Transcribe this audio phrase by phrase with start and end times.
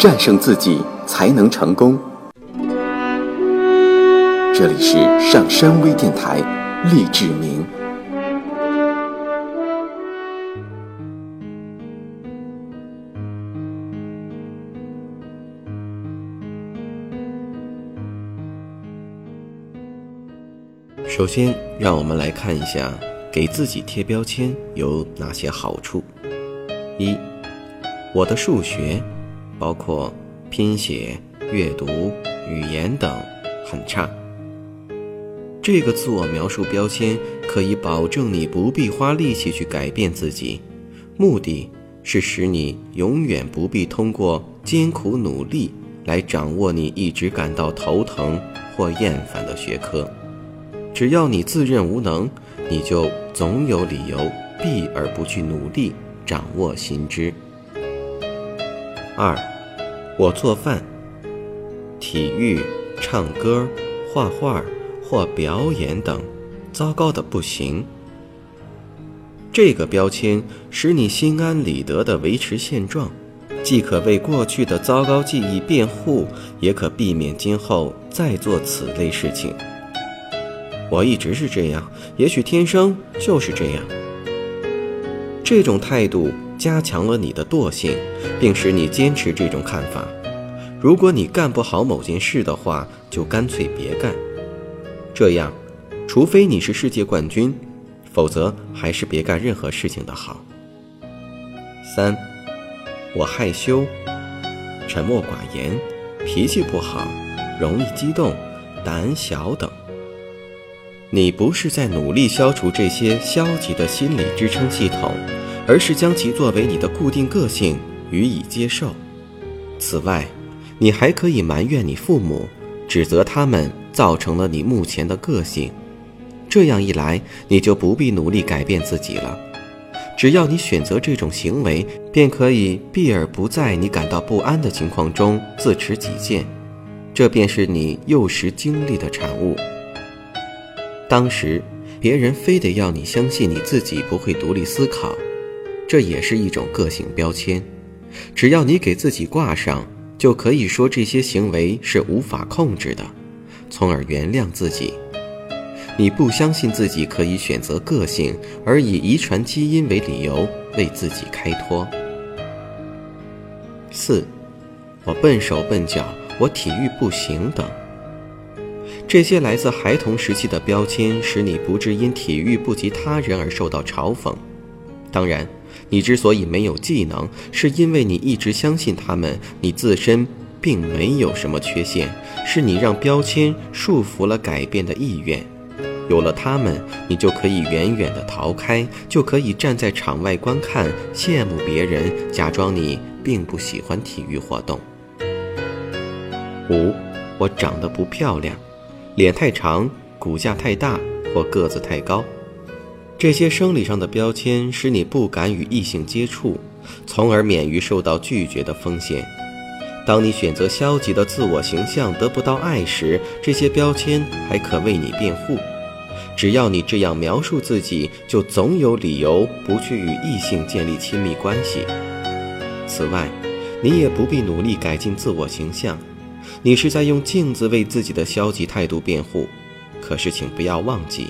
[0.00, 1.98] 战胜自己才能成功。
[4.54, 6.38] 这里是上山微电台，
[6.90, 7.62] 励志明。
[21.06, 22.90] 首先，让我们来看一下
[23.30, 26.02] 给自己贴标签有哪些好处。
[26.98, 27.14] 一，
[28.14, 29.02] 我的数学，
[29.60, 30.12] 包括
[30.48, 31.16] 拼写、
[31.52, 31.86] 阅读、
[32.48, 33.14] 语言等，
[33.66, 34.10] 很差。
[35.62, 40.62] 这个自我描述标签可以保证你不必花力气去改变自己，
[41.18, 41.70] 目的
[42.02, 45.70] 是使你永远不必通过艰苦努力
[46.06, 48.40] 来掌握你一直感到头疼
[48.74, 50.10] 或厌烦的学科。
[50.94, 52.28] 只要你自认无能，
[52.70, 54.16] 你就总有理由
[54.62, 55.92] 避而不去努力
[56.24, 57.32] 掌握新知。
[59.22, 59.36] 二，
[60.16, 60.82] 我做饭、
[62.00, 62.58] 体育、
[63.02, 63.68] 唱歌、
[64.10, 64.64] 画画
[65.04, 66.22] 或表演等，
[66.72, 67.84] 糟糕的不行。
[69.52, 73.10] 这个标签使你心安理得地维持现状，
[73.62, 76.26] 既可为过去的糟糕记忆辩护，
[76.58, 79.54] 也可避免今后再做此类事情。
[80.90, 83.84] 我一直是这样，也许天生就是这样。
[85.44, 86.30] 这种态度
[86.60, 87.96] 加强了你的惰性，
[88.38, 90.06] 并使你坚持这种看法。
[90.78, 94.14] 如果你干不好某件事的话，就干脆别干。
[95.14, 95.50] 这样，
[96.06, 97.54] 除非你是世界冠军，
[98.12, 100.44] 否则还是别干任何事情的好。
[101.96, 102.14] 三，
[103.16, 103.82] 我害羞、
[104.86, 105.78] 沉默寡言、
[106.26, 107.08] 脾气不好、
[107.58, 108.36] 容易激动、
[108.84, 109.70] 胆小等。
[111.08, 115.12] 你不是在努力消除这些消极的心理支撑系统，
[115.70, 117.78] 而是将其作为你的固定个性
[118.10, 118.92] 予以接受。
[119.78, 120.26] 此外，
[120.80, 122.48] 你还可以埋怨你父母，
[122.88, 125.70] 指责他们造成了你目前的个性。
[126.48, 129.38] 这样一来，你就不必努力改变自己了。
[130.18, 136.44] 只要你选择这种行为，便可以避而不在你感到不安的情况中自持己见。
[137.14, 139.54] 这便是你幼时经历的产物。
[141.08, 141.62] 当时，
[142.00, 145.14] 别人非得要你相信你自己不会独立思考，
[145.90, 147.60] 这也是一种个性标签。
[148.32, 149.84] 只要你给自己挂上，
[150.16, 153.04] 就可以说这些行为是无法控制的，
[153.68, 154.94] 从而原谅自己。
[155.98, 161.84] 你不相信自己可以选择个性，而以遗传基因为理由为自己开脱。
[163.90, 164.24] 四，
[165.02, 166.08] 我笨手笨脚，
[166.38, 167.68] 我体育不行等。
[169.08, 174.32] 这些来自孩童时期的标签，使你不致因体育不及他人而受到嘲讽。
[175.10, 175.44] 当然，
[175.88, 180.26] 你之所以没有技能，是因为你一直相信他们，你自身
[180.60, 182.08] 并没有什么缺陷，
[182.46, 185.44] 是你让标签束缚了改变的意愿。
[186.08, 194.80] 有了他们，你就可以远远地逃开，就可以站在场外观看，羡慕别人，假装你并不喜欢体育活动。
[196.68, 196.92] 五，
[197.38, 198.56] 我长得不漂亮。
[199.16, 199.88] 脸太长、
[200.18, 200.98] 骨架太大
[201.32, 202.24] 或个子太高，
[203.20, 206.58] 这些生理上的标签使你不敢与异性接触，
[207.06, 209.22] 从而免于受到拒绝的风险。
[210.06, 215.58] 当你选择消极的自我形象得不到爱时，这些标签还可为你辩护。
[216.34, 221.84] 只要你这样描述自己，就总有理由不去与异性建立亲密关系。
[222.86, 223.28] 此外，
[223.82, 225.98] 你也不必努力改进自我形象。
[226.62, 229.46] 你是在用镜子为自己的消极态度辩护，
[230.00, 231.26] 可是请不要忘记，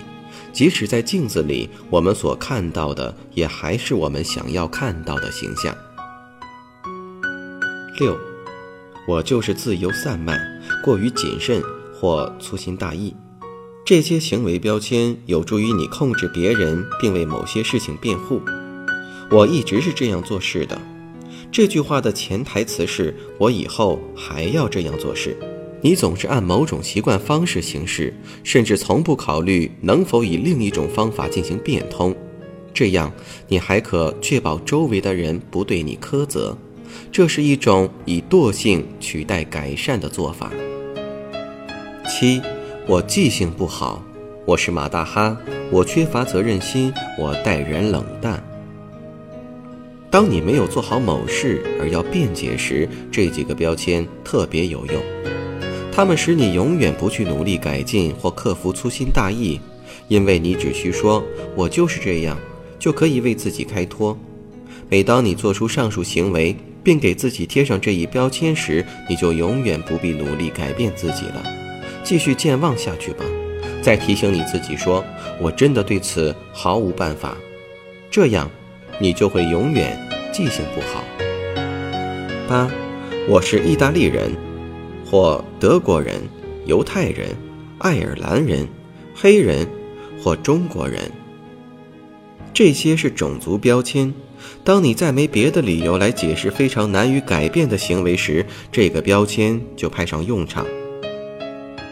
[0.52, 5.76] 即使在镜子里，我们所看到的也还是我们想要看到的形象。
[7.98, 8.16] 六，
[9.06, 10.40] 我就是自由散漫、
[10.82, 11.62] 过于谨慎
[11.94, 13.14] 或粗心大意，
[13.84, 18.40] 这些行为标签有助于你控制别人，并为某些事情辩护。
[19.30, 20.80] 我一直是这样做事的。
[21.52, 25.36] 这句话的潜台词是我以后还要这样做事。
[25.82, 28.12] 你总是按某种习惯方式行事，
[28.44, 32.14] 甚至从不考虑能否以另一种方法进行变通。
[32.74, 33.12] 这样，
[33.48, 36.56] 你还可确保周围的人不对你苛责。
[37.10, 40.50] 这是一种以惰性取代改善的做法。
[42.08, 42.42] 七，
[42.86, 44.02] 我记性不好，
[44.44, 45.36] 我是马大哈，
[45.70, 48.42] 我缺乏责任心，我待人冷淡。
[50.10, 55.00] 当你没有做好某事而要辩解时，这几个标签特别有用。
[55.92, 59.60] 它们使你永远不去努力改进或克服粗心大意，
[60.08, 61.22] 因为你只需说
[61.54, 62.38] “我就是这样”，
[62.78, 64.16] 就可以为自己开脱。
[64.88, 71.42] 每当你做出上述行为，并给自己贴上这一标签时，你就永远不必努力改变自己了。
[72.02, 73.24] 继续健忘下去吧。
[73.82, 75.04] 再提醒你自己说
[75.40, 77.36] ：“我真的对此毫无办法。”
[78.10, 78.50] 这样，
[78.98, 79.98] 你就会永远
[80.32, 81.04] 记性不好。
[82.48, 82.68] 八，
[83.28, 84.34] 我是意大利人，
[85.10, 86.22] 或德国人、
[86.66, 87.30] 犹太人、
[87.78, 88.68] 爱尔兰人、
[89.12, 89.66] 黑人，
[90.22, 91.10] 或中国人。
[92.54, 94.14] 这些是种族标签。
[94.62, 100.64] 当你再没别的理由来解释非常难于改变的行为时，这个标签就派上用场。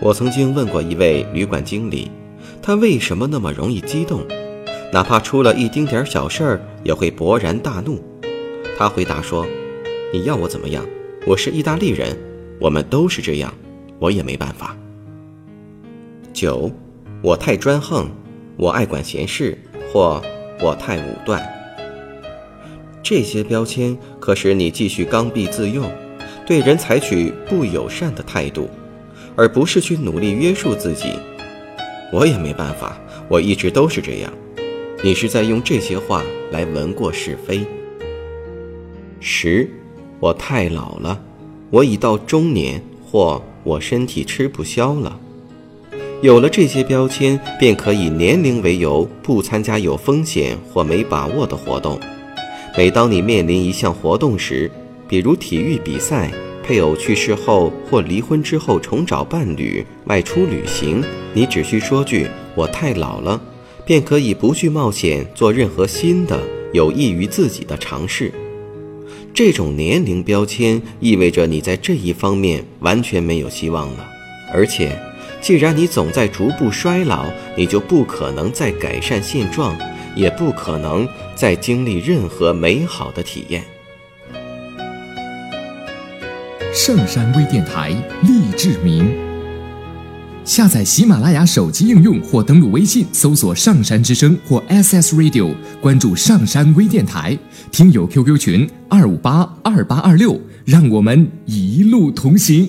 [0.01, 2.11] 我曾经问过一位旅馆经理，
[2.63, 4.25] 他为什么那么容易激动，
[4.93, 8.01] 哪怕出了一丁点小事儿也会勃然大怒。
[8.79, 9.45] 他回答说
[10.15, 10.87] ：“你要我怎么样？
[11.27, 12.17] 我是意大利人，
[12.61, 13.53] 我们都是这样，
[13.99, 14.77] 我也没办法。”
[16.33, 16.71] 九，
[17.23, 18.09] 我太专横，
[18.57, 19.57] 我爱管闲事，
[19.93, 20.23] 或
[20.61, 21.47] 我太武断。
[23.03, 25.91] 这些标签可使你继续刚愎自用，
[26.47, 28.69] 对人采取不友善的态度。
[29.41, 31.13] 而不是去努力约束自己，
[32.13, 34.33] 我也没办法，我一直都是这样。
[35.05, 37.65] 你是在用这些话来闻过是非。
[39.21, 39.71] 十，
[40.19, 41.23] 我太老了，
[41.71, 45.19] 我已到中年，或我身体吃不消了。
[46.23, 51.99] 有了这些标签，便可以年龄为由不参加有风险或没把握的活动。
[52.77, 54.71] 每当你面临一项活动时，
[55.09, 56.31] 比如体育比赛。
[56.61, 63.41] 配偶去世后或离婚之后重找伴侣、外出旅行，你只需说句“我太老了”，
[63.87, 66.39] 便可以不去冒险做任何新的
[66.75, 68.31] 有益于自己的尝试。
[69.39, 74.05] 这种年龄标签意味着你在这一方面完全没有希望了。
[74.53, 75.01] 而且，
[75.41, 77.25] 既然你总在逐步衰老，
[77.57, 79.79] 你就不可能再改善现状，
[80.17, 83.63] 也不可能再经历任何美好的体验。
[86.75, 87.91] 圣山微电台
[88.25, 89.09] 励志明，
[90.49, 97.39] 下载喜马拉雅手机应用或登录微信搜索“上山之声”或 SS Radio，关注上山微电台，
[97.71, 102.67] 听友 QQ 群二五八二八二六，让我们一路同行。